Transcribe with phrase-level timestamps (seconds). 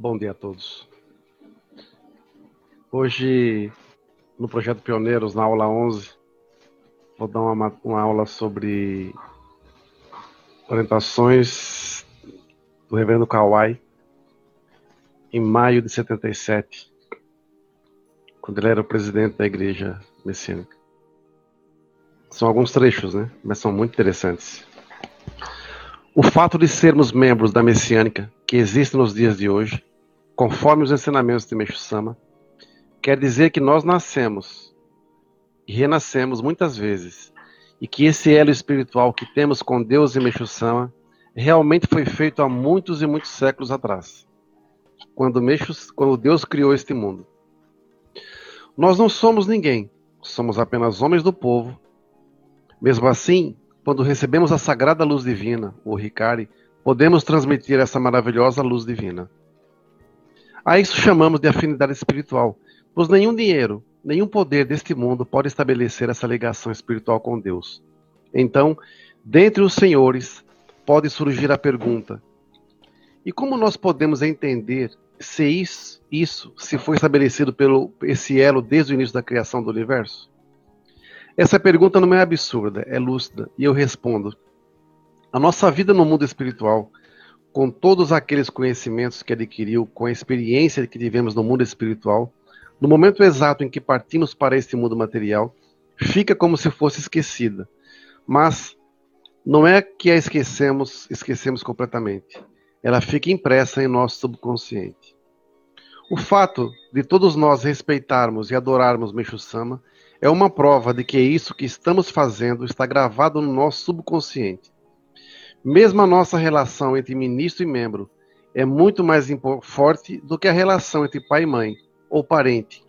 [0.00, 0.88] Bom dia a todos.
[2.92, 3.72] Hoje,
[4.38, 6.10] no projeto Pioneiros, na aula 11,
[7.18, 9.12] vou dar uma, uma aula sobre
[10.68, 12.06] orientações
[12.88, 13.76] do reverendo Kawai
[15.32, 16.94] em maio de 77,
[18.40, 20.76] quando ele era o presidente da igreja messiânica.
[22.30, 23.32] São alguns trechos, né?
[23.42, 24.64] Mas são muito interessantes.
[26.14, 29.87] O fato de sermos membros da messiânica que existe nos dias de hoje,
[30.38, 32.16] conforme os ensinamentos de Meixo Sama,
[33.02, 34.72] quer dizer que nós nascemos
[35.66, 37.32] e renascemos muitas vezes,
[37.80, 40.94] e que esse elo espiritual que temos com Deus e Meixo Sama
[41.34, 44.28] realmente foi feito há muitos e muitos séculos atrás,
[45.12, 47.26] quando, Meixo, quando Deus criou este mundo.
[48.76, 49.90] Nós não somos ninguém,
[50.22, 51.76] somos apenas homens do povo.
[52.80, 56.48] Mesmo assim, quando recebemos a sagrada luz divina, o Ricari,
[56.84, 59.28] podemos transmitir essa maravilhosa luz divina.
[60.64, 62.58] A isso chamamos de afinidade espiritual,
[62.94, 67.82] pois nenhum dinheiro, nenhum poder deste mundo pode estabelecer essa ligação espiritual com Deus.
[68.34, 68.76] Então,
[69.24, 70.44] dentre os senhores,
[70.84, 72.22] pode surgir a pergunta:
[73.24, 78.92] e como nós podemos entender se isso, isso se foi estabelecido pelo esse elo desde
[78.92, 80.30] o início da criação do universo?
[81.36, 84.36] Essa pergunta não é absurda, é lúcida, e eu respondo:
[85.32, 86.90] a nossa vida no mundo espiritual,
[87.58, 92.32] com todos aqueles conhecimentos que adquiriu, com a experiência que tivemos no mundo espiritual,
[92.80, 95.52] no momento exato em que partimos para este mundo material,
[95.96, 97.68] fica como se fosse esquecida.
[98.24, 98.76] Mas
[99.44, 102.40] não é que a esquecemos, esquecemos completamente.
[102.80, 105.16] Ela fica impressa em nosso subconsciente.
[106.12, 109.82] O fato de todos nós respeitarmos e adorarmos Meixo Sama
[110.20, 114.70] é uma prova de que isso que estamos fazendo está gravado no nosso subconsciente.
[115.70, 118.08] Mesmo a nossa relação entre ministro e membro
[118.54, 119.26] é muito mais
[119.60, 121.76] forte do que a relação entre pai e mãe
[122.08, 122.82] ou parente.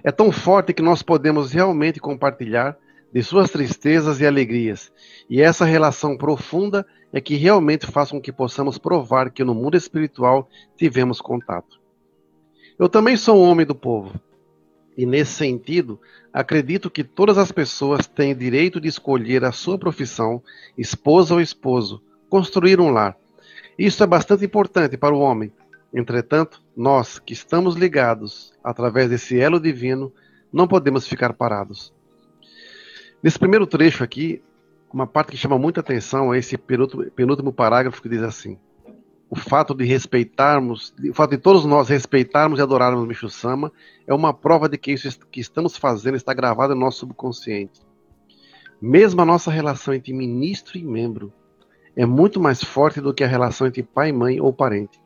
[0.00, 2.78] É tão forte que nós podemos realmente compartilhar
[3.12, 4.92] de suas tristezas e alegrias.
[5.28, 9.76] E essa relação profunda é que realmente faz com que possamos provar que no mundo
[9.76, 11.80] espiritual tivemos contato.
[12.78, 14.12] Eu também sou um homem do povo.
[14.96, 16.00] E nesse sentido,
[16.32, 20.40] acredito que todas as pessoas têm direito de escolher a sua profissão,
[20.78, 22.00] esposa ou esposo,
[22.34, 23.16] construir um lar.
[23.78, 25.52] Isso é bastante importante para o homem,
[25.94, 30.12] Entretanto, nós que estamos ligados através desse elo divino,
[30.52, 31.94] não podemos ficar parados.
[33.22, 34.42] Nesse primeiro trecho aqui,
[34.92, 38.58] uma parte que chama muita atenção é esse penúltimo, parágrafo que diz assim:
[39.30, 43.70] o fato de respeitarmos, o fato de todos nós respeitarmos e adorarmos Micho Sama
[44.04, 47.80] é uma prova de que isso que estamos fazendo está gravado no nosso subconsciente.
[48.82, 51.32] Mesmo a nossa relação entre ministro e membro
[51.96, 55.00] é muito mais forte do que a relação entre pai, mãe ou parente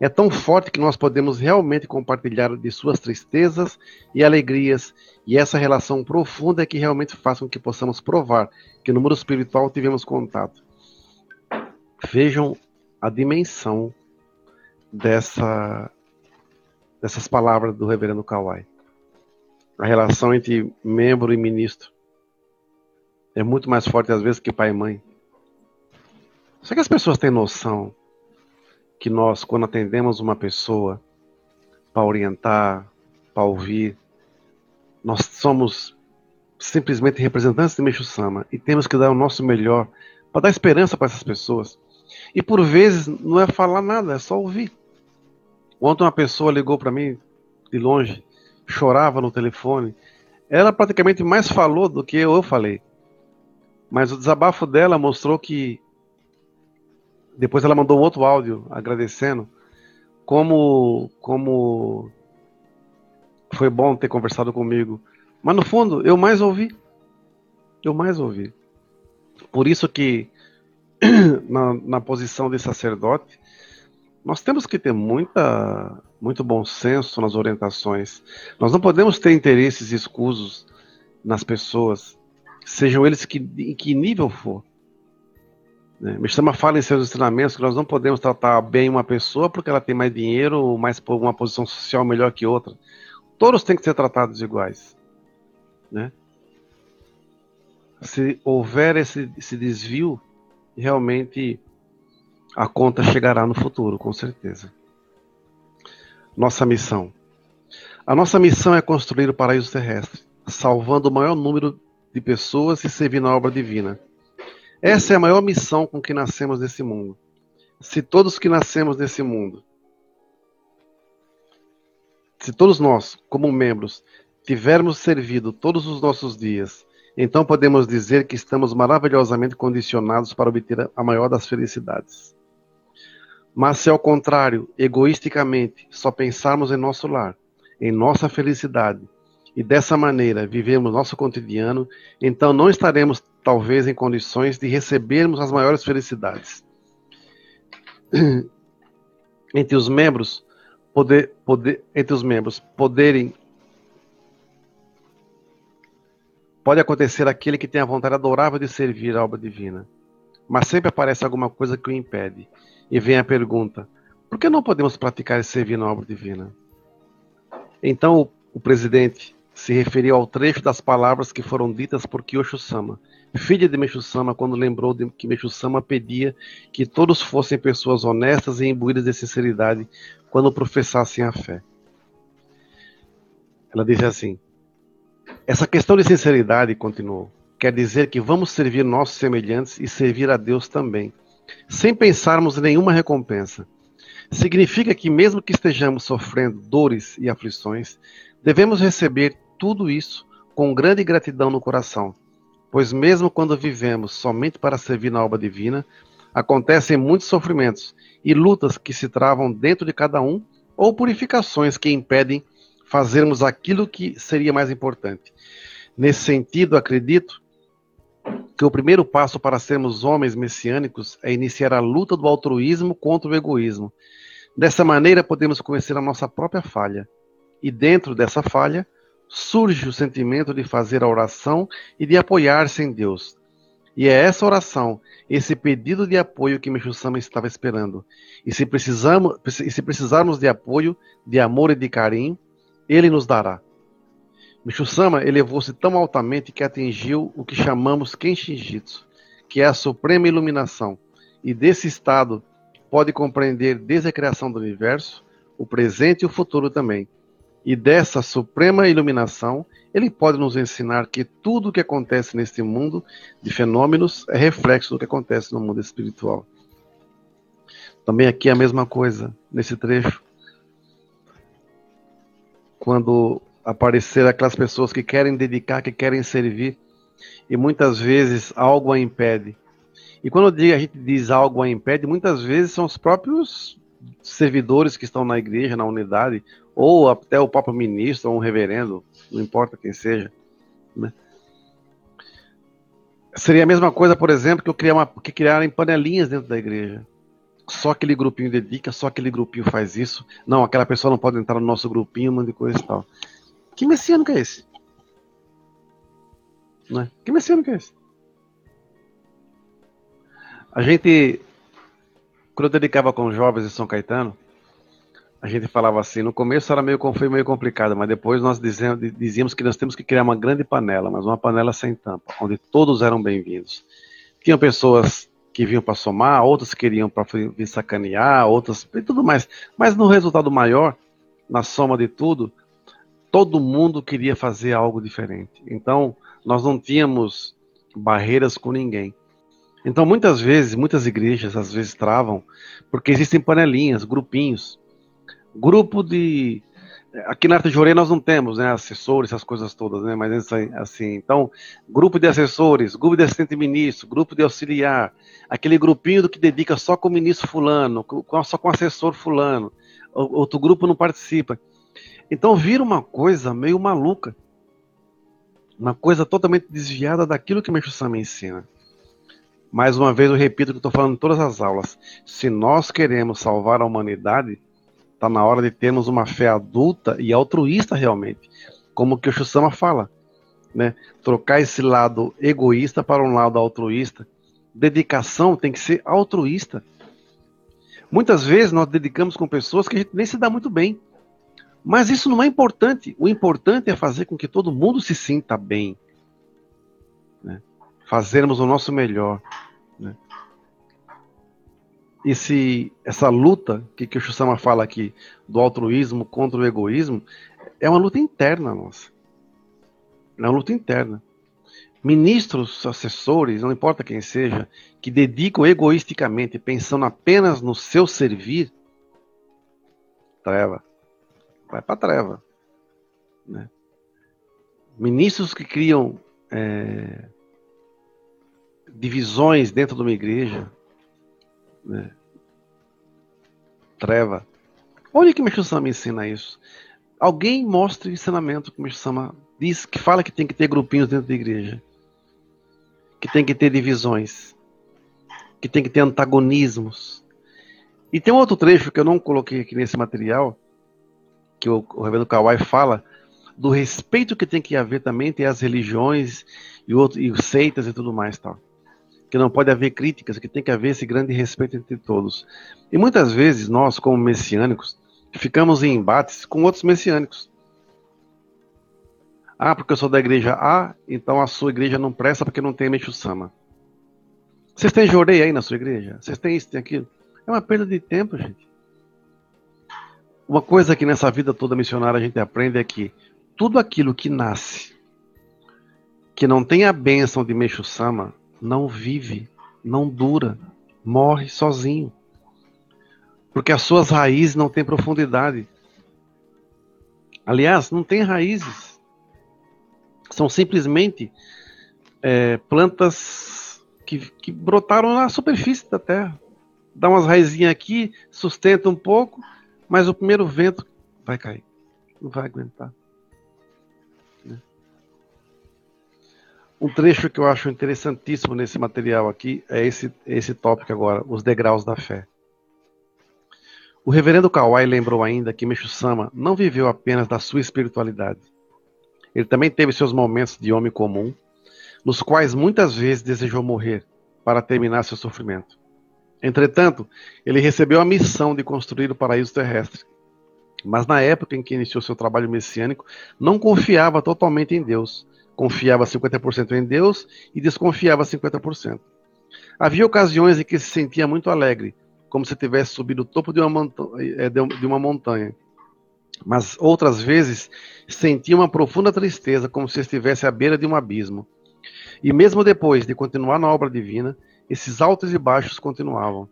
[0.00, 3.78] é tão forte que nós podemos realmente compartilhar de suas tristezas
[4.14, 4.94] e alegrias,
[5.26, 8.48] e essa relação profunda é que realmente faz com que possamos provar
[8.84, 10.62] que no mundo espiritual tivemos contato.
[12.12, 12.56] Vejam
[13.00, 13.92] a dimensão
[14.92, 15.90] dessa,
[17.02, 18.64] dessas palavras do reverendo Kawai.
[19.78, 21.90] A relação entre membro e ministro
[23.34, 25.02] é muito mais forte às vezes que pai e mãe.
[26.68, 27.94] Só que as pessoas têm noção
[29.00, 31.00] que nós, quando atendemos uma pessoa
[31.94, 32.86] para orientar,
[33.32, 33.96] para ouvir,
[35.02, 35.96] nós somos
[36.58, 39.88] simplesmente representantes de Meixo Sama e temos que dar o nosso melhor
[40.30, 41.78] para dar esperança para essas pessoas.
[42.34, 44.70] E por vezes não é falar nada, é só ouvir.
[45.80, 47.18] Ontem uma pessoa ligou para mim
[47.72, 48.22] de longe,
[48.66, 49.94] chorava no telefone.
[50.50, 52.82] Ela praticamente mais falou do que eu falei.
[53.90, 55.80] Mas o desabafo dela mostrou que
[57.38, 59.48] depois ela mandou outro áudio agradecendo
[60.26, 62.10] como como
[63.54, 65.00] foi bom ter conversado comigo.
[65.42, 66.74] Mas no fundo, eu mais ouvi.
[67.82, 68.52] Eu mais ouvi.
[69.52, 70.28] Por isso que
[71.48, 73.40] na, na posição de sacerdote,
[74.24, 78.20] nós temos que ter muita, muito bom senso nas orientações.
[78.58, 80.66] Nós não podemos ter interesses escusos
[81.24, 82.18] nas pessoas,
[82.66, 84.64] sejam eles que, em que nível for.
[86.00, 86.16] Né?
[86.18, 89.80] Mishama fala em seus ensinamentos que nós não podemos tratar bem uma pessoa porque ela
[89.80, 92.74] tem mais dinheiro ou mais uma posição social melhor que outra.
[93.38, 94.96] Todos têm que ser tratados iguais.
[95.90, 96.12] Né?
[98.00, 100.20] Se houver esse, esse desvio,
[100.76, 101.58] realmente
[102.56, 104.72] a conta chegará no futuro, com certeza.
[106.36, 107.12] Nossa missão.
[108.06, 111.78] A nossa missão é construir o paraíso terrestre, salvando o maior número
[112.14, 113.98] de pessoas e servindo a obra divina.
[114.80, 117.16] Essa é a maior missão com que nascemos nesse mundo.
[117.80, 119.62] Se todos que nascemos nesse mundo
[122.40, 124.02] se todos nós, como membros,
[124.44, 126.86] tivermos servido todos os nossos dias,
[127.16, 132.34] então podemos dizer que estamos maravilhosamente condicionados para obter a maior das felicidades.
[133.54, 137.36] Mas se ao contrário, egoisticamente, só pensarmos em nosso lar,
[137.80, 139.00] em nossa felicidade,
[139.56, 141.88] e dessa maneira vivemos nosso cotidiano,
[142.22, 146.62] então não estaremos talvez em condições de recebermos as maiores felicidades.
[149.54, 150.44] entre os membros,
[150.92, 153.32] poder, poder, entre os membros poderem
[156.62, 159.88] pode acontecer aquele que tem a vontade adorável de servir a obra divina,
[160.46, 162.46] mas sempre aparece alguma coisa que o impede.
[162.90, 163.88] E vem a pergunta:
[164.28, 166.52] por que não podemos praticar e servir na obra divina?
[167.82, 173.00] Então o, o presidente se referiu ao trecho das palavras que foram ditas por Kiyosho-sama,
[173.36, 176.34] filha de Meshu-sama, quando lembrou de que Meshu-sama pedia
[176.72, 179.86] que todos fossem pessoas honestas e imbuídas de sinceridade
[180.30, 181.62] quando professassem a fé.
[183.72, 184.38] Ela disse assim:
[185.46, 190.36] Essa questão de sinceridade, continuou, quer dizer que vamos servir nossos semelhantes e servir a
[190.36, 191.12] Deus também,
[191.68, 193.66] sem pensarmos em nenhuma recompensa.
[194.30, 197.98] Significa que, mesmo que estejamos sofrendo dores e aflições,
[198.42, 202.14] devemos receber tudo isso com grande gratidão no coração,
[202.70, 205.84] pois, mesmo quando vivemos somente para servir na obra divina,
[206.34, 207.94] acontecem muitos sofrimentos
[208.24, 210.42] e lutas que se travam dentro de cada um,
[210.76, 212.44] ou purificações que impedem
[212.84, 215.32] fazermos aquilo que seria mais importante.
[215.96, 217.42] Nesse sentido, acredito
[218.56, 223.30] que o primeiro passo para sermos homens messiânicos é iniciar a luta do altruísmo contra
[223.30, 223.92] o egoísmo.
[224.56, 227.08] Dessa maneira, podemos conhecer a nossa própria falha.
[227.62, 228.86] E dentro dessa falha,
[229.28, 233.36] surge o sentimento de fazer a oração e de apoiar-se em Deus.
[233.96, 238.04] E é essa oração, esse pedido de apoio que Meixo Sama estava esperando.
[238.46, 240.96] E se, precisamos, se precisarmos de apoio,
[241.26, 242.38] de amor e de carinho,
[242.88, 243.60] ele nos dará.
[244.64, 249.06] Michusama elevou-se tão altamente que atingiu o que chamamos Kenshin Jitsu,
[249.48, 250.98] que é a suprema iluminação,
[251.42, 252.42] e desse estado
[252.90, 255.24] pode compreender desde a criação do universo,
[255.56, 257.08] o presente e o futuro também.
[257.68, 263.04] E dessa suprema iluminação, ele pode nos ensinar que tudo o que acontece neste mundo
[263.42, 266.46] de fenômenos é reflexo do que acontece no mundo espiritual.
[268.06, 270.22] Também aqui a mesma coisa, nesse trecho.
[272.78, 276.78] Quando aparecer aquelas pessoas que querem dedicar, que querem servir,
[277.50, 279.54] e muitas vezes algo a impede.
[280.24, 283.78] E quando a gente diz algo a impede, muitas vezes são os próprios
[284.22, 286.42] servidores que estão na igreja, na unidade,
[286.78, 289.02] ou até o próprio ministro, ou um reverendo,
[289.32, 290.30] não importa quem seja.
[290.94, 291.12] Né?
[293.34, 296.56] Seria a mesma coisa, por exemplo, que eu criar uma, que criarem panelinhas dentro da
[296.56, 297.04] igreja.
[297.68, 300.24] Só aquele grupinho dedica, só aquele grupinho faz isso.
[300.46, 303.04] Não, aquela pessoa não pode entrar no nosso grupinho, manda coisa e tal.
[303.74, 304.64] Que messiânico é esse?
[306.88, 307.10] Né?
[307.24, 307.92] Que messiânico é esse?
[310.70, 311.40] A gente,
[312.54, 314.36] quando eu dedicava com jovens em São Caetano,
[315.40, 319.12] a gente falava assim, no começo era meio, foi meio complicado, mas depois nós dizíamos,
[319.16, 322.58] dizíamos que nós temos que criar uma grande panela, mas uma panela sem tampa, onde
[322.58, 323.84] todos eram bem-vindos.
[324.42, 327.24] Tinham pessoas que vinham para somar, outras queriam para
[327.56, 329.48] vir sacanear, outras e tudo mais.
[329.76, 330.96] Mas no resultado maior,
[331.48, 332.52] na soma de tudo,
[333.30, 335.62] todo mundo queria fazer algo diferente.
[335.66, 337.56] Então, nós não tínhamos
[337.94, 339.14] barreiras com ninguém.
[339.84, 342.42] Então, muitas vezes, muitas igrejas às vezes travam,
[342.90, 344.78] porque existem panelinhas, grupinhos.
[345.54, 346.62] Grupo de.
[347.26, 351.14] Aqui na Arte Jorei nós não temos, né, assessores, essas coisas todas, né, mas assim,
[351.14, 351.50] então,
[351.88, 355.12] grupo de assessores, grupo de assistente ministro, grupo de auxiliar,
[355.48, 358.04] aquele grupinho do que dedica só com o ministro fulano,
[358.44, 359.72] só com o assessor fulano,
[360.12, 361.58] outro grupo não participa.
[362.30, 364.36] Então vira uma coisa meio maluca.
[365.78, 368.68] Uma coisa totalmente desviada daquilo que Meixo Sama ensina.
[369.70, 371.98] Mais uma vez eu repito o que estou falando em todas as aulas.
[372.26, 374.60] Se nós queremos salvar a humanidade,
[375.18, 378.48] está na hora de termos uma fé adulta e altruísta realmente.
[378.94, 380.08] Como que o Sama fala.
[380.72, 380.94] Né?
[381.24, 384.28] Trocar esse lado egoísta para um lado altruísta.
[384.72, 386.84] Dedicação tem que ser altruísta.
[388.08, 391.00] Muitas vezes nós dedicamos com pessoas que a gente nem se dá muito bem.
[391.84, 393.16] Mas isso não é importante.
[393.18, 395.96] O importante é fazer com que todo mundo se sinta bem.
[397.42, 397.60] Né?
[398.08, 399.42] Fazermos o nosso melhor.
[402.24, 402.30] Né?
[402.30, 405.14] E se essa luta que, que o Shusama fala aqui,
[405.48, 407.22] do altruísmo contra o egoísmo,
[407.80, 409.10] é uma luta interna nossa.
[410.36, 411.22] É uma luta interna.
[412.02, 414.68] Ministros, assessores, não importa quem seja,
[415.00, 418.72] que dedicam egoisticamente, pensando apenas no seu servir,
[420.42, 420.82] treva
[421.70, 422.42] vai para treva.
[423.46, 423.68] Né?
[424.98, 426.18] Ministros que criam
[426.50, 427.28] é,
[428.88, 430.70] divisões dentro de uma igreja,
[431.84, 432.10] né?
[433.98, 434.46] treva.
[435.12, 436.58] Olha que Meixo Sama ensina isso.
[437.18, 441.08] Alguém mostre o ensinamento que Meixo Sama diz que fala que tem que ter grupinhos
[441.08, 441.82] dentro da igreja,
[443.20, 444.54] que tem que ter divisões,
[445.60, 447.24] que tem que ter antagonismos.
[448.12, 450.56] E tem um outro trecho que eu não coloquei aqui nesse material,
[451.58, 453.02] que o, o Reverendo Kawai fala
[453.56, 456.46] do respeito que tem que haver também entre as religiões
[456.86, 458.60] e, outro, e seitas e tudo mais tal
[459.30, 462.46] que não pode haver críticas, que tem que haver esse grande respeito entre todos.
[462.90, 464.98] E muitas vezes nós, como messiânicos,
[465.32, 467.50] ficamos em embates com outros messiânicos.
[469.58, 472.72] Ah, porque eu sou da igreja A, então a sua igreja não presta porque não
[472.72, 473.52] tem Meixo Sama.
[474.74, 476.18] Vocês têm jorei aí na sua igreja?
[476.20, 477.08] Vocês têm isso, tem aquilo?
[477.46, 478.68] É uma perda de tempo, gente.
[480.48, 483.12] Uma coisa que nessa vida toda missionária a gente aprende é que
[483.56, 484.96] tudo aquilo que nasce,
[486.34, 489.48] que não tem a bênção de Meixo Sama, não vive,
[489.82, 490.58] não dura,
[491.04, 492.12] morre sozinho.
[493.52, 495.66] Porque as suas raízes não têm profundidade.
[497.44, 499.00] Aliás, não tem raízes.
[500.30, 501.32] São simplesmente
[502.22, 506.40] é, plantas que, que brotaram na superfície da terra.
[506.94, 509.40] Dá umas raizinhas aqui, sustenta um pouco,
[509.88, 510.86] mas o primeiro vento
[511.24, 511.64] vai cair.
[512.20, 512.92] Não vai aguentar.
[516.80, 521.42] Um trecho que eu acho interessantíssimo nesse material aqui é esse, esse tópico agora, os
[521.42, 522.24] degraus da fé.
[524.04, 528.40] O reverendo Kawai lembrou ainda que Meixo Sama não viveu apenas da sua espiritualidade.
[529.34, 531.34] Ele também teve seus momentos de homem comum,
[532.04, 534.04] nos quais muitas vezes desejou morrer
[534.44, 535.76] para terminar seu sofrimento.
[536.40, 537.06] Entretanto,
[537.44, 540.04] ele recebeu a missão de construir o paraíso terrestre.
[540.84, 543.04] Mas na época em que iniciou seu trabalho messiânico,
[543.38, 545.26] não confiava totalmente em Deus,
[545.58, 549.00] confiava 50% em Deus e desconfiava 50%.
[549.76, 551.96] Havia ocasiões em que se sentia muito alegre,
[552.28, 553.92] como se tivesse subido o topo de uma,
[554.36, 555.52] é, de uma montanha.
[556.46, 557.68] Mas outras vezes
[558.06, 561.44] sentia uma profunda tristeza, como se estivesse à beira de um abismo.
[562.22, 564.38] E mesmo depois de continuar na obra divina,
[564.70, 566.48] esses altos e baixos continuavam.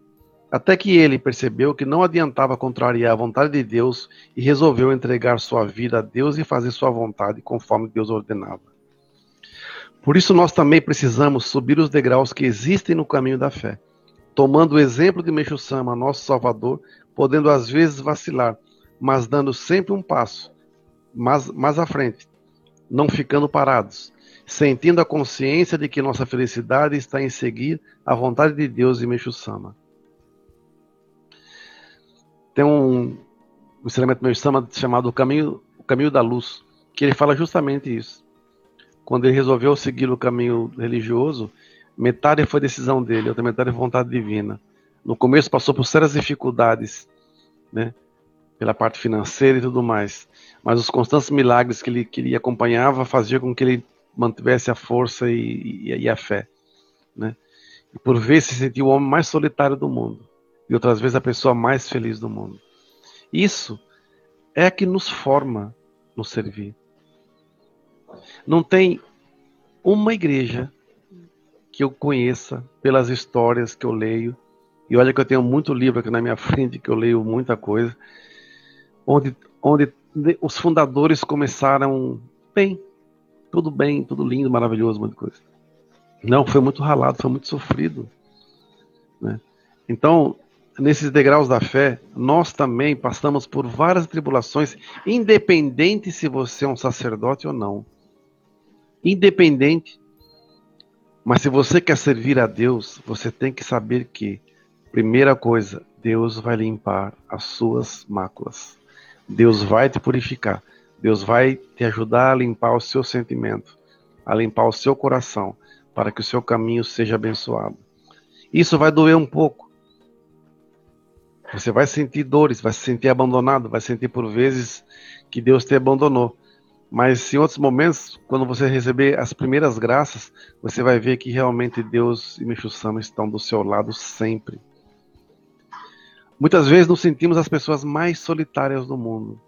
[0.50, 5.38] Até que ele percebeu que não adiantava contrariar a vontade de Deus e resolveu entregar
[5.38, 8.75] sua vida a Deus e fazer sua vontade conforme Deus ordenava.
[10.06, 13.76] Por isso, nós também precisamos subir os degraus que existem no caminho da fé,
[14.36, 16.80] tomando o exemplo de Meixo Sama, nosso Salvador,
[17.12, 18.56] podendo às vezes vacilar,
[19.00, 20.54] mas dando sempre um passo
[21.12, 22.28] mais, mais à frente,
[22.88, 24.12] não ficando parados,
[24.46, 29.08] sentindo a consciência de que nossa felicidade está em seguir a vontade de Deus e
[29.08, 29.75] Meixo Sama.
[32.54, 33.18] Tem um,
[33.82, 37.92] um ensinamento Meixo Sama chamado o caminho, o caminho da Luz, que ele fala justamente
[37.92, 38.25] isso
[39.06, 41.48] quando ele resolveu seguir o caminho religioso,
[41.96, 44.60] metade foi decisão dele, outra metade foi vontade divina.
[45.04, 47.08] No começo passou por sérias dificuldades,
[47.72, 47.94] né?
[48.58, 50.28] Pela parte financeira e tudo mais.
[50.60, 53.86] Mas os constantes milagres que ele, que ele acompanhava faziam com que ele
[54.16, 56.48] mantivesse a força e, e, e a fé,
[57.16, 57.36] né?
[57.94, 60.28] E por vezes se sentia o homem mais solitário do mundo.
[60.68, 62.60] E outras vezes a pessoa mais feliz do mundo.
[63.32, 63.78] Isso
[64.52, 65.72] é que nos forma
[66.16, 66.75] no servir.
[68.46, 69.00] Não tem
[69.82, 70.73] uma igreja
[71.70, 74.37] que eu conheça pelas histórias que eu leio,
[74.88, 77.56] e olha que eu tenho muito livro aqui na minha frente, que eu leio muita
[77.56, 77.96] coisa,
[79.06, 79.92] onde, onde
[80.40, 82.20] os fundadores começaram
[82.54, 82.80] bem,
[83.50, 85.37] tudo bem, tudo lindo, maravilhoso, muita coisa.
[86.25, 88.08] Não, foi muito ralado, foi muito sofrido.
[89.20, 89.38] Né?
[89.88, 90.35] Então,
[90.78, 96.76] nesses degraus da fé, nós também passamos por várias tribulações, independente se você é um
[96.76, 97.85] sacerdote ou não
[99.12, 100.00] independente.
[101.25, 104.40] Mas se você quer servir a Deus, você tem que saber que,
[104.90, 108.78] primeira coisa, Deus vai limpar as suas máculas.
[109.28, 110.62] Deus vai te purificar.
[111.00, 113.78] Deus vai te ajudar a limpar o seu sentimento,
[114.25, 115.56] a limpar o seu coração,
[115.94, 117.76] para que o seu caminho seja abençoado.
[118.52, 119.70] Isso vai doer um pouco.
[121.52, 124.84] Você vai sentir dores, vai se sentir abandonado, vai sentir por vezes
[125.30, 126.36] que Deus te abandonou.
[126.90, 131.83] Mas em outros momentos, quando você receber as primeiras graças, você vai ver que realmente
[131.83, 134.61] Deus e Meixo Sama estão do seu lado sempre.
[136.38, 139.40] Muitas vezes nos sentimos as pessoas mais solitárias do mundo.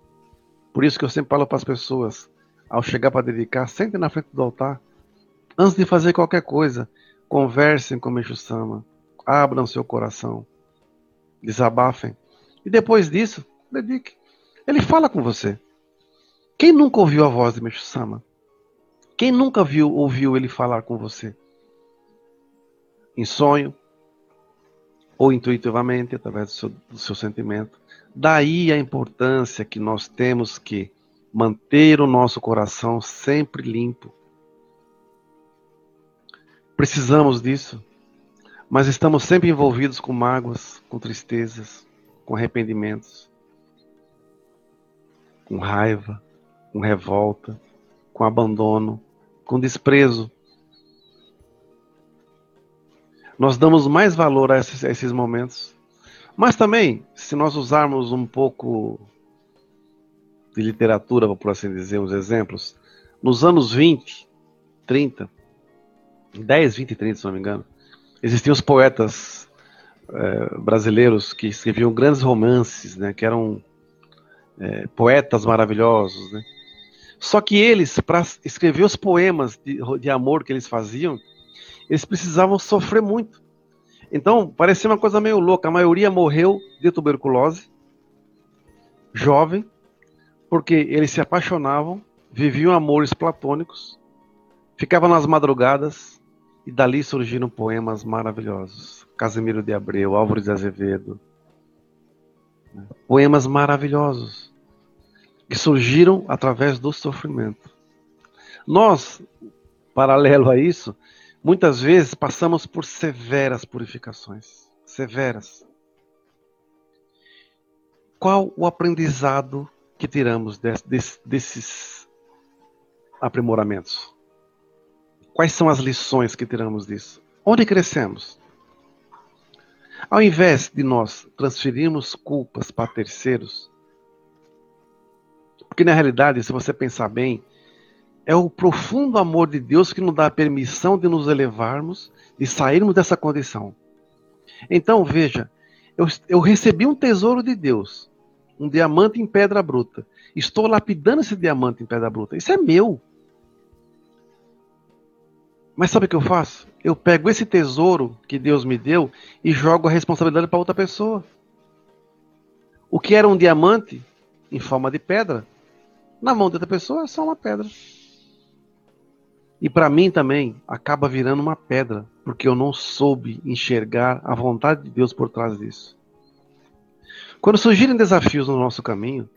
[0.73, 2.31] Por isso que eu sempre falo para as pessoas,
[2.69, 4.81] ao chegar para dedicar, sentem na frente do altar.
[5.57, 6.89] Antes de fazer qualquer coisa,
[7.29, 8.85] conversem com Meixo Sama,
[9.27, 10.47] abram seu coração,
[11.43, 12.17] desabafem.
[12.65, 14.17] E depois disso, dedique.
[14.67, 15.59] Ele fala com você.
[16.59, 18.21] Quem nunca ouviu a voz de Meixo Sama?
[19.17, 21.37] Quem nunca viu, ouviu ele falar com você?
[23.17, 23.73] Em sonho?
[25.17, 27.81] Ou intuitivamente, através do seu, do seu sentimento?
[28.13, 30.91] Daí a importância que nós temos que
[31.33, 34.13] manter o nosso coração sempre limpo.
[36.77, 37.85] Precisamos disso,
[38.69, 41.87] mas estamos sempre envolvidos com mágoas, com tristezas,
[42.27, 43.31] com arrependimentos,
[45.45, 46.21] com raiva,
[46.73, 47.61] com revolta,
[48.13, 49.01] com abandono,
[49.45, 50.31] com desprezo.
[53.39, 55.75] Nós damos mais valor a esses, a esses momentos.
[56.37, 59.01] Mas também, se nós usarmos um pouco
[60.55, 62.77] de literatura, por assim dizer, uns exemplos,
[63.23, 64.29] nos anos 20,
[64.87, 65.29] 30,
[66.35, 67.65] 10, 20 e 30, se não me engano,
[68.23, 69.49] existiam os poetas
[70.13, 73.63] é, brasileiros que escreviam grandes romances, né, que eram
[74.59, 76.45] é, poetas maravilhosos, né?
[77.19, 81.19] Só que eles, para escrever os poemas de, de, amor que eles faziam,
[81.89, 83.43] eles precisavam sofrer muito.
[84.11, 85.69] Então, parecia uma coisa meio louca.
[85.69, 87.71] A maioria morreu de tuberculose,
[89.13, 89.65] jovem,
[90.49, 93.99] porque eles se apaixonavam, viviam amores platônicos,
[94.77, 96.23] ficavam nas madrugadas
[96.65, 99.07] e dali surgiram poemas maravilhosos.
[99.17, 101.19] Casimiro de Abreu, Álvaro de Azevedo.
[103.09, 104.48] Poemas maravilhosos
[105.49, 107.71] que surgiram através do sofrimento.
[108.67, 109.23] Nós,
[109.95, 110.95] paralelo a isso,
[111.43, 114.71] muitas vezes passamos por severas purificações.
[114.85, 115.67] Severas.
[118.19, 122.09] Qual o aprendizado que tiramos desses
[123.21, 124.15] aprimoramentos?
[125.33, 127.23] Quais são as lições que tiramos disso?
[127.45, 128.39] Onde crescemos?
[130.11, 133.71] Ao invés de nós transferirmos culpas para terceiros,
[135.79, 137.41] porque na realidade, se você pensar bem,
[138.27, 142.49] é o profundo amor de Deus que nos dá a permissão de nos elevarmos, de
[142.49, 143.73] sairmos dessa condição.
[144.69, 145.49] Então, veja,
[145.97, 148.11] eu, eu recebi um tesouro de Deus,
[148.59, 150.05] um diamante em pedra bruta.
[150.35, 152.37] Estou lapidando esse diamante em pedra bruta.
[152.37, 153.01] Isso é meu.
[155.77, 156.67] Mas sabe o que eu faço?
[156.83, 159.13] Eu pego esse tesouro que Deus me deu
[159.45, 161.23] e jogo a responsabilidade para outra pessoa.
[162.91, 164.03] O que era um diamante
[164.51, 165.47] em forma de pedra,
[166.21, 167.67] na mão de outra pessoa é só uma pedra.
[169.61, 174.85] E para mim também acaba virando uma pedra, porque eu não soube enxergar a vontade
[174.85, 175.97] de Deus por trás disso.
[177.41, 179.29] Quando surgirem desafios no nosso caminho,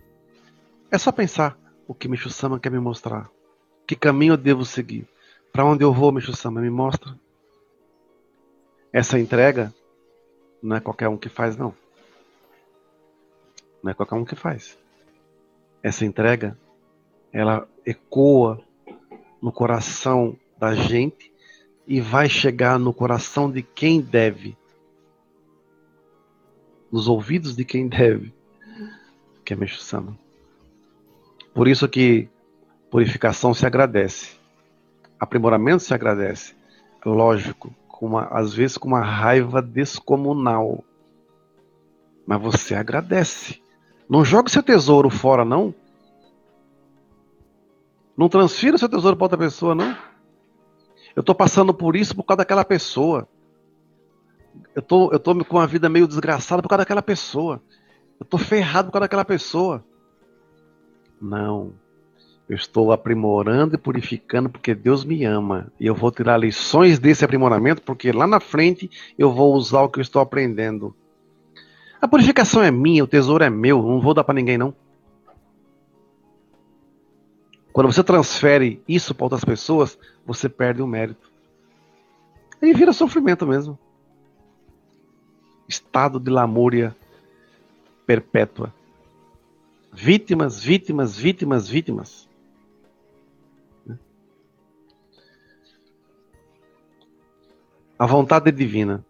[0.92, 3.30] é só pensar o que Micho Sama quer me mostrar.
[3.88, 5.08] Que caminho eu devo seguir?
[5.52, 6.62] Para onde eu vou, Micho Sama?
[6.62, 7.18] Me mostra.
[8.94, 9.74] Essa entrega
[10.62, 11.74] não é qualquer um que faz, não.
[13.82, 14.78] Não é qualquer um que faz.
[15.82, 16.58] Essa entrega
[17.32, 18.62] ela ecoa
[19.42, 21.32] no coração da gente
[21.88, 24.58] e vai chegar no coração de quem deve,
[26.92, 28.34] nos ouvidos de quem deve,
[29.44, 30.18] que é Meixo Sama.
[31.54, 32.30] Por isso que
[32.90, 34.36] purificação se agradece,
[35.20, 36.56] aprimoramento se agradece,
[37.06, 40.84] lógico, com uma, às vezes com uma raiva descomunal,
[42.26, 43.62] mas você agradece.
[44.10, 45.74] Não joga seu tesouro fora, não,
[48.18, 49.96] não transfira seu tesouro para outra pessoa, não.
[51.16, 53.28] Eu estou passando por isso por causa daquela pessoa.
[54.76, 57.62] Eu tô, eu tô com uma vida meio desgraçada por causa daquela pessoa.
[58.20, 59.84] Eu estou ferrado por causa daquela pessoa.
[61.22, 61.74] Não.
[62.48, 65.72] Eu estou aprimorando e purificando porque Deus me ama.
[65.80, 69.90] E eu vou tirar lições desse aprimoramento porque lá na frente eu vou usar o
[69.90, 70.96] que eu estou aprendendo.
[72.02, 73.82] A purificação é minha, o tesouro é meu.
[73.82, 74.74] Não vou dar para ninguém, não.
[77.74, 81.32] Quando você transfere isso para outras pessoas, você perde o mérito.
[82.62, 83.80] Aí vira sofrimento mesmo.
[85.68, 86.96] Estado de lamúria
[88.06, 88.74] perpétua.
[89.94, 92.30] Vítimas, vítimas, vítimas, vítimas.
[97.98, 99.06] A vontade é divina.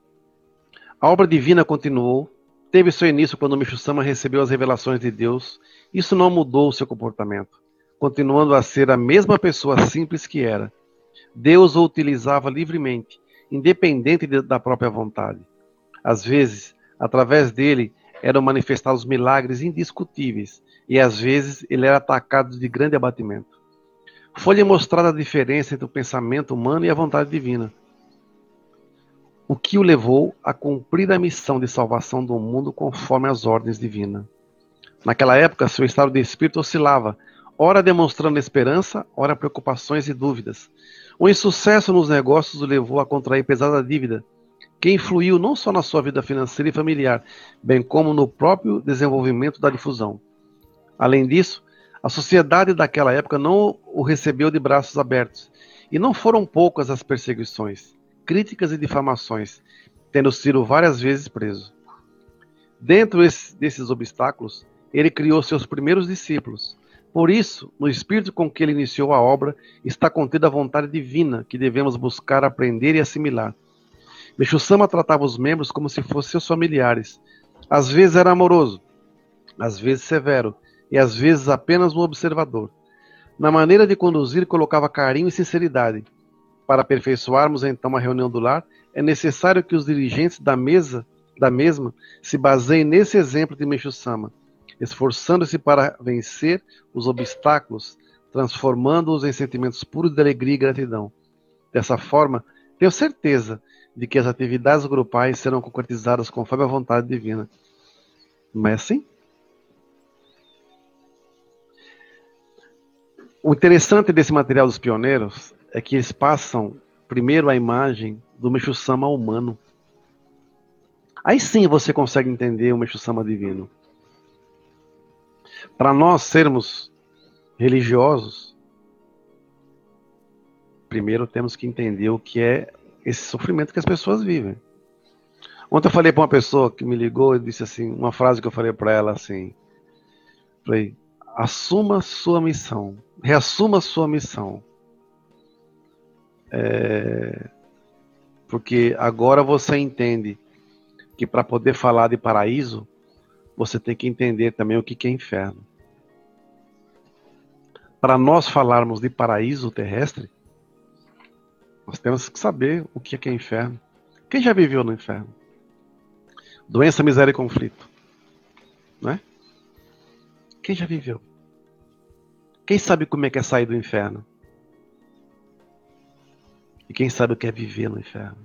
[1.00, 2.32] A obra divina continuou,
[2.69, 5.60] teve seu início quando Micho Sama recebeu as revelações de Deus.
[5.91, 7.61] Isso não mudou o seu comportamento
[8.01, 10.73] continuando a ser a mesma pessoa simples que era.
[11.35, 15.39] Deus o utilizava livremente, independente de, da própria vontade.
[16.03, 22.67] Às vezes, através dele, eram manifestados milagres indiscutíveis, e às vezes ele era atacado de
[22.67, 23.61] grande abatimento.
[24.35, 27.71] Foi-lhe mostrada a diferença entre o pensamento humano e a vontade divina,
[29.47, 33.77] o que o levou a cumprir a missão de salvação do mundo conforme as ordens
[33.77, 34.25] divinas.
[35.05, 37.15] Naquela época, seu estado de espírito oscilava,
[37.57, 40.69] ora demonstrando esperança, ora preocupações e dúvidas.
[41.17, 44.23] O insucesso nos negócios o levou a contrair pesada dívida,
[44.79, 47.23] que influiu não só na sua vida financeira e familiar,
[47.61, 50.19] bem como no próprio desenvolvimento da difusão.
[50.97, 51.63] Além disso,
[52.01, 55.51] a sociedade daquela época não o recebeu de braços abertos,
[55.91, 59.61] e não foram poucas as perseguições, críticas e difamações,
[60.11, 61.73] tendo sido várias vezes preso.
[62.79, 63.21] Dentro
[63.59, 66.75] desses obstáculos, ele criou seus primeiros discípulos.
[67.13, 71.45] Por isso, no espírito com que ele iniciou a obra, está contida a vontade divina
[71.47, 73.54] que devemos buscar aprender e assimilar.
[74.38, 77.19] Meixo Sama tratava os membros como se fossem seus familiares.
[77.69, 78.82] Às vezes era amoroso,
[79.60, 80.56] às vezes severo
[80.89, 82.69] e às vezes apenas um observador.
[83.38, 86.04] Na maneira de conduzir, colocava carinho e sinceridade.
[86.65, 91.06] Para aperfeiçoarmos então a reunião do lar, é necessário que os dirigentes da mesa
[91.38, 94.32] da mesma se baseiem nesse exemplo de Meixo Sama
[94.81, 96.61] esforçando-se para vencer
[96.93, 97.97] os obstáculos,
[98.31, 101.11] transformando-os em sentimentos puros de alegria e gratidão.
[101.71, 102.43] Dessa forma,
[102.79, 103.61] tenho certeza
[103.95, 107.47] de que as atividades grupais serão concretizadas conforme a vontade divina.
[108.53, 109.05] Não é assim?
[113.43, 116.75] O interessante desse material dos pioneiros é que eles passam
[117.07, 119.57] primeiro a imagem do Meixo Sama humano.
[121.23, 123.69] Aí sim você consegue entender o Meixo Sama divino.
[125.78, 126.91] Para nós sermos
[127.58, 128.56] religiosos,
[130.89, 132.71] primeiro temos que entender o que é
[133.06, 134.58] esse sofrimento que as pessoas vivem.
[135.69, 138.47] Ontem eu falei para uma pessoa que me ligou e disse assim, uma frase que
[138.47, 139.54] eu falei para ela assim,
[140.65, 140.93] falei,
[141.36, 144.62] assuma sua missão, reassuma sua missão.
[146.52, 147.50] É,
[148.50, 150.38] porque agora você entende
[151.17, 152.86] que para poder falar de paraíso,
[153.55, 155.65] você tem que entender também o que é inferno.
[157.99, 160.29] Para nós falarmos de paraíso terrestre,
[161.85, 163.79] nós temos que saber o que é inferno.
[164.29, 165.27] Quem já viveu no inferno?
[166.67, 167.89] Doença, miséria e conflito.
[169.01, 169.19] Não é?
[170.63, 171.21] Quem já viveu?
[172.65, 174.25] Quem sabe como é que é sair do inferno?
[176.87, 178.37] E quem sabe o que é viver no inferno?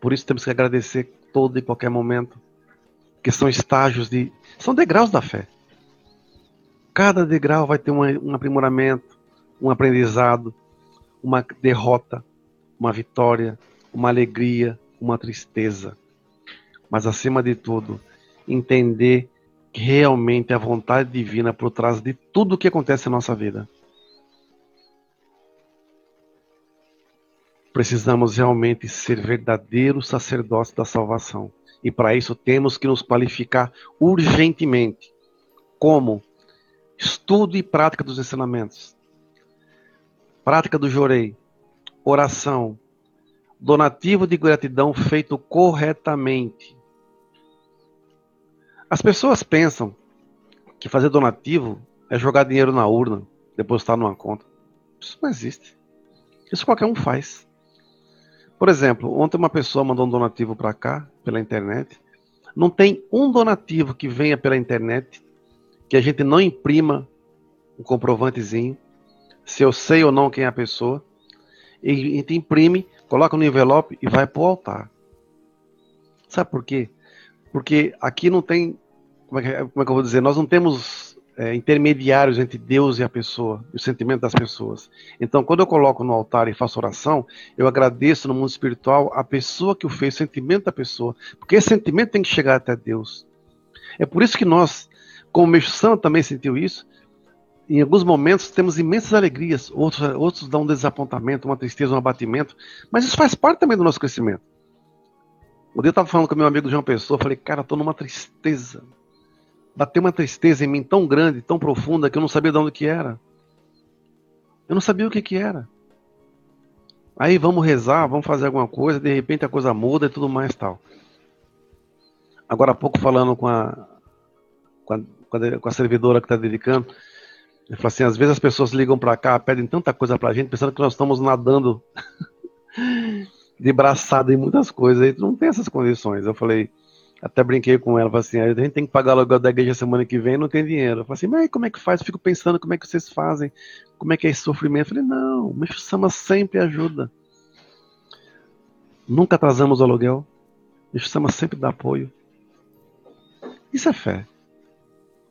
[0.00, 2.40] Por isso temos que agradecer todo e qualquer momento
[3.28, 4.32] que são estágios de.
[4.58, 5.46] são degraus da fé.
[6.94, 9.18] Cada degrau vai ter um, aprimoramento,
[9.60, 10.54] um aprendizado,
[11.22, 12.24] uma derrota,
[12.80, 13.58] uma vitória,
[13.92, 15.94] uma alegria, uma tristeza.
[16.88, 18.00] Mas acima de tudo,
[18.48, 19.28] entender
[19.74, 23.68] que realmente a vontade divina por trás de tudo o que acontece na nossa vida.
[27.74, 31.52] Precisamos realmente ser verdadeiros sacerdotes da salvação.
[31.82, 35.12] E para isso temos que nos qualificar urgentemente.
[35.78, 36.22] Como?
[36.96, 38.96] Estudo e prática dos ensinamentos.
[40.44, 41.36] Prática do jorei.
[42.04, 42.78] Oração.
[43.60, 46.76] Donativo de gratidão feito corretamente.
[48.90, 49.94] As pessoas pensam
[50.80, 53.22] que fazer donativo é jogar dinheiro na urna,
[53.56, 54.46] depositar numa conta.
[55.00, 55.76] Isso não existe.
[56.52, 57.47] Isso qualquer um faz.
[58.58, 62.00] Por exemplo, ontem uma pessoa mandou um donativo para cá, pela internet.
[62.56, 65.22] Não tem um donativo que venha pela internet
[65.88, 67.08] que a gente não imprima
[67.78, 68.76] um comprovantezinho,
[69.44, 71.02] se eu sei ou não quem é a pessoa,
[71.82, 74.90] e a gente imprime, coloca no envelope e vai para o altar.
[76.28, 76.90] Sabe por quê?
[77.52, 78.76] Porque aqui não tem,
[79.28, 81.07] como é que, como é que eu vou dizer, nós não temos
[81.38, 84.90] é, intermediários entre Deus e a pessoa, o sentimento das pessoas.
[85.20, 87.24] Então, quando eu coloco no altar e faço oração,
[87.56, 91.54] eu agradeço no mundo espiritual a pessoa que o fez, o sentimento da pessoa, porque
[91.54, 93.24] esse sentimento tem que chegar até Deus.
[94.00, 94.90] É por isso que nós,
[95.30, 96.84] como Meixo Santo também sentiu isso,
[97.70, 102.56] em alguns momentos temos imensas alegrias, outros, outros dão um desapontamento, uma tristeza, um abatimento,
[102.90, 104.42] mas isso faz parte também do nosso crescimento.
[105.76, 108.82] Um dia eu estava falando com meu amigo João Pessoa, falei, cara, estou numa tristeza,
[109.78, 112.72] bateu uma tristeza em mim tão grande, tão profunda, que eu não sabia de onde
[112.72, 113.18] que era.
[114.68, 115.68] Eu não sabia o que que era.
[117.16, 120.52] Aí vamos rezar, vamos fazer alguma coisa, de repente a coisa muda e tudo mais
[120.52, 120.80] tal.
[122.48, 123.86] Agora há pouco falando com a,
[124.84, 126.88] com a, com a servidora que está dedicando,
[127.68, 130.34] ele falou assim, às vezes as pessoas ligam para cá, pedem tanta coisa para a
[130.34, 131.80] gente, pensando que nós estamos nadando
[133.60, 136.26] de braçada em muitas coisas, aí não tem essas condições.
[136.26, 136.68] Eu falei,
[137.20, 139.74] até brinquei com ela, falei assim, a gente tem que pagar o aluguel da igreja
[139.74, 141.00] semana que vem não tem dinheiro.
[141.00, 142.00] Eu falei assim, mas como é que faz?
[142.00, 143.50] Eu fico pensando como é que vocês fazem,
[143.98, 144.90] como é que é esse sofrimento.
[144.90, 147.10] Eu falei, não, o Meixo Sama sempre ajuda.
[149.08, 150.26] Nunca atrasamos o aluguel.
[150.90, 152.10] O Meixo Sama sempre dá apoio.
[153.72, 154.26] Isso é fé.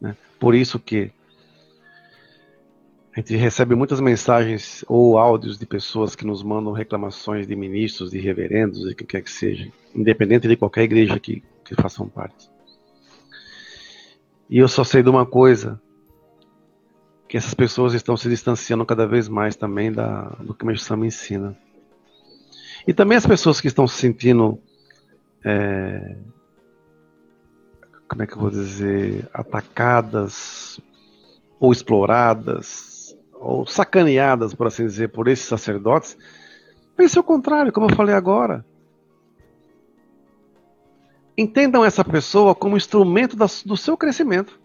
[0.02, 0.16] Né?
[0.40, 1.12] Por isso que
[3.16, 8.12] a gente recebe muitas mensagens ou áudios de pessoas que nos mandam reclamações de ministros,
[8.12, 12.50] de reverendos, de quem quer que seja, independente de qualquer igreja que, que façam parte.
[14.50, 15.80] E eu só sei de uma coisa,
[17.28, 20.96] que essas pessoas estão se distanciando cada vez mais também da, do que o Mestre
[21.06, 21.58] ensina.
[22.88, 24.58] E também as pessoas que estão se sentindo,
[25.44, 26.16] é,
[28.08, 30.80] como é que eu vou dizer, atacadas
[31.60, 36.18] ou exploradas, ou sacaneadas, por assim dizer, por esses sacerdotes,
[36.96, 38.66] pense o contrário, como eu falei agora.
[41.38, 44.60] Entendam essa pessoa como instrumento do seu crescimento.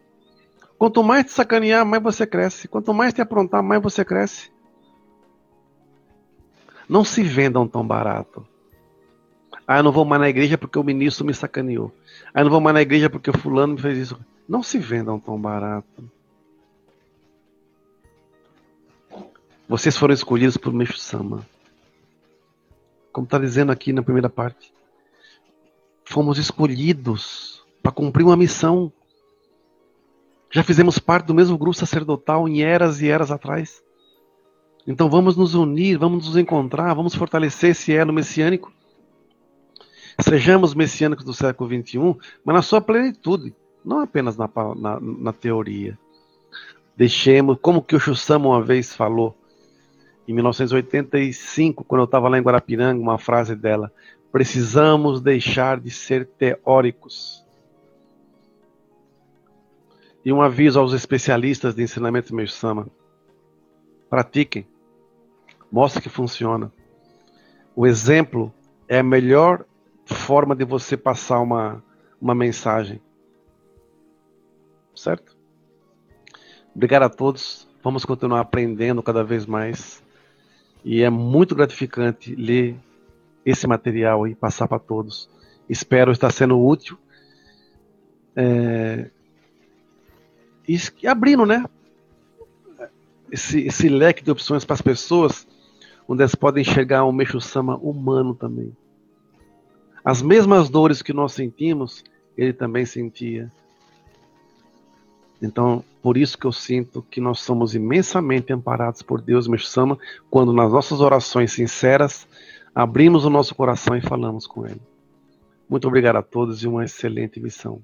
[0.78, 2.66] Quanto mais te sacanear, mais você cresce.
[2.66, 4.50] Quanto mais te aprontar, mais você cresce.
[6.88, 8.46] Não se vendam tão barato.
[9.66, 11.92] Ah, eu não vou mais na igreja porque o ministro me sacaneou.
[12.34, 14.18] Ah, eu não vou mais na igreja porque o fulano me fez isso.
[14.48, 16.10] Não se vendam tão barato.
[19.68, 21.46] Vocês foram escolhidos por Meixo Sama.
[23.12, 24.72] Como está dizendo aqui na primeira parte.
[26.12, 28.92] Fomos escolhidos para cumprir uma missão.
[30.50, 33.82] Já fizemos parte do mesmo grupo sacerdotal em eras e eras atrás.
[34.86, 38.70] Então vamos nos unir, vamos nos encontrar, vamos fortalecer esse elo messiânico.
[40.20, 41.98] Sejamos messiânicos do século XXI,
[42.44, 45.98] mas na sua plenitude, não apenas na, na, na teoria.
[46.94, 49.34] Deixemos, como que o Xussama uma vez falou,
[50.28, 53.90] em 1985, quando eu estava lá em Guarapiranga, uma frase dela:
[54.32, 57.44] Precisamos deixar de ser teóricos.
[60.24, 62.88] E um aviso aos especialistas de ensinamento Mersama:
[64.08, 64.66] pratiquem,
[65.70, 66.72] mostre que funciona.
[67.76, 68.52] O exemplo
[68.88, 69.66] é a melhor
[70.06, 71.84] forma de você passar uma,
[72.18, 73.02] uma mensagem.
[74.94, 75.36] Certo?
[76.74, 77.68] Obrigado a todos.
[77.82, 80.02] Vamos continuar aprendendo cada vez mais.
[80.82, 82.78] E é muito gratificante ler
[83.44, 85.28] esse material e passar para todos.
[85.68, 86.98] Espero estar sendo útil.
[88.34, 89.10] É,
[90.66, 91.64] e abrindo, né?
[93.30, 95.46] Esse, esse leque de opções para as pessoas,
[96.06, 98.76] onde elas podem enxergar um Meixo Sama humano também.
[100.04, 102.04] As mesmas dores que nós sentimos,
[102.36, 103.50] ele também sentia.
[105.40, 109.98] Então, por isso que eu sinto que nós somos imensamente amparados por Deus, meu Sama,
[110.30, 112.28] quando nas nossas orações sinceras
[112.74, 114.80] abrimos o nosso coração e falamos com Ele.
[115.68, 117.82] Muito obrigado a todos e uma excelente missão.